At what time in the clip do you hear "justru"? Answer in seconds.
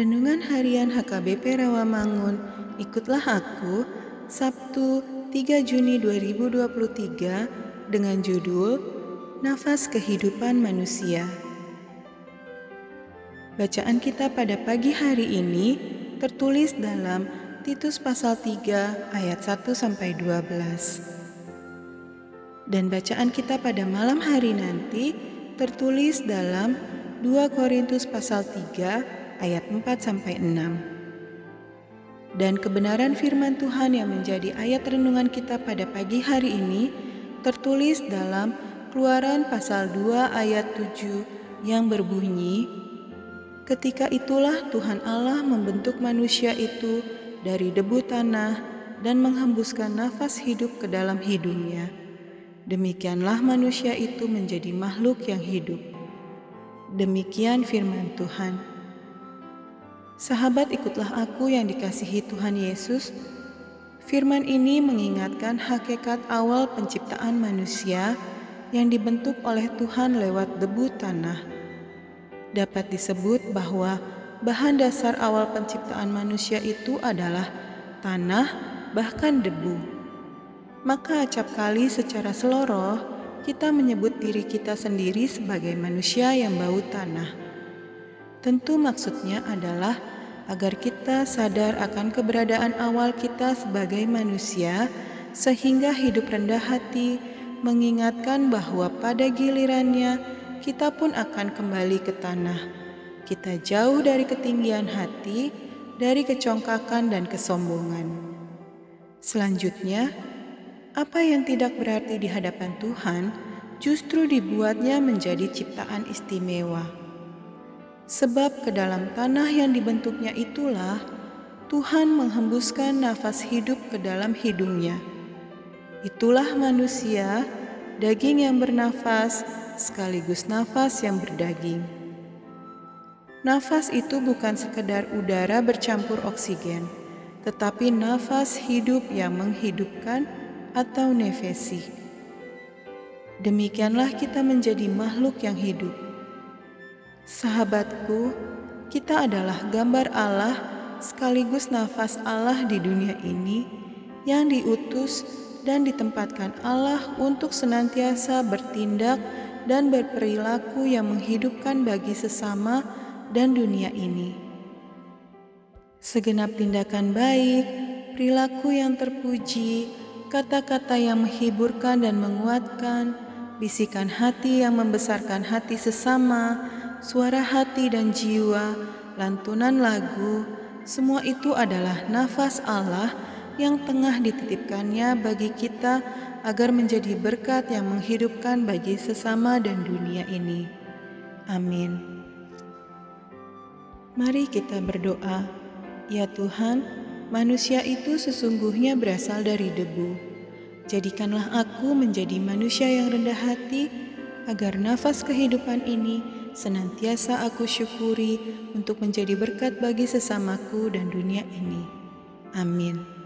113.78-114.24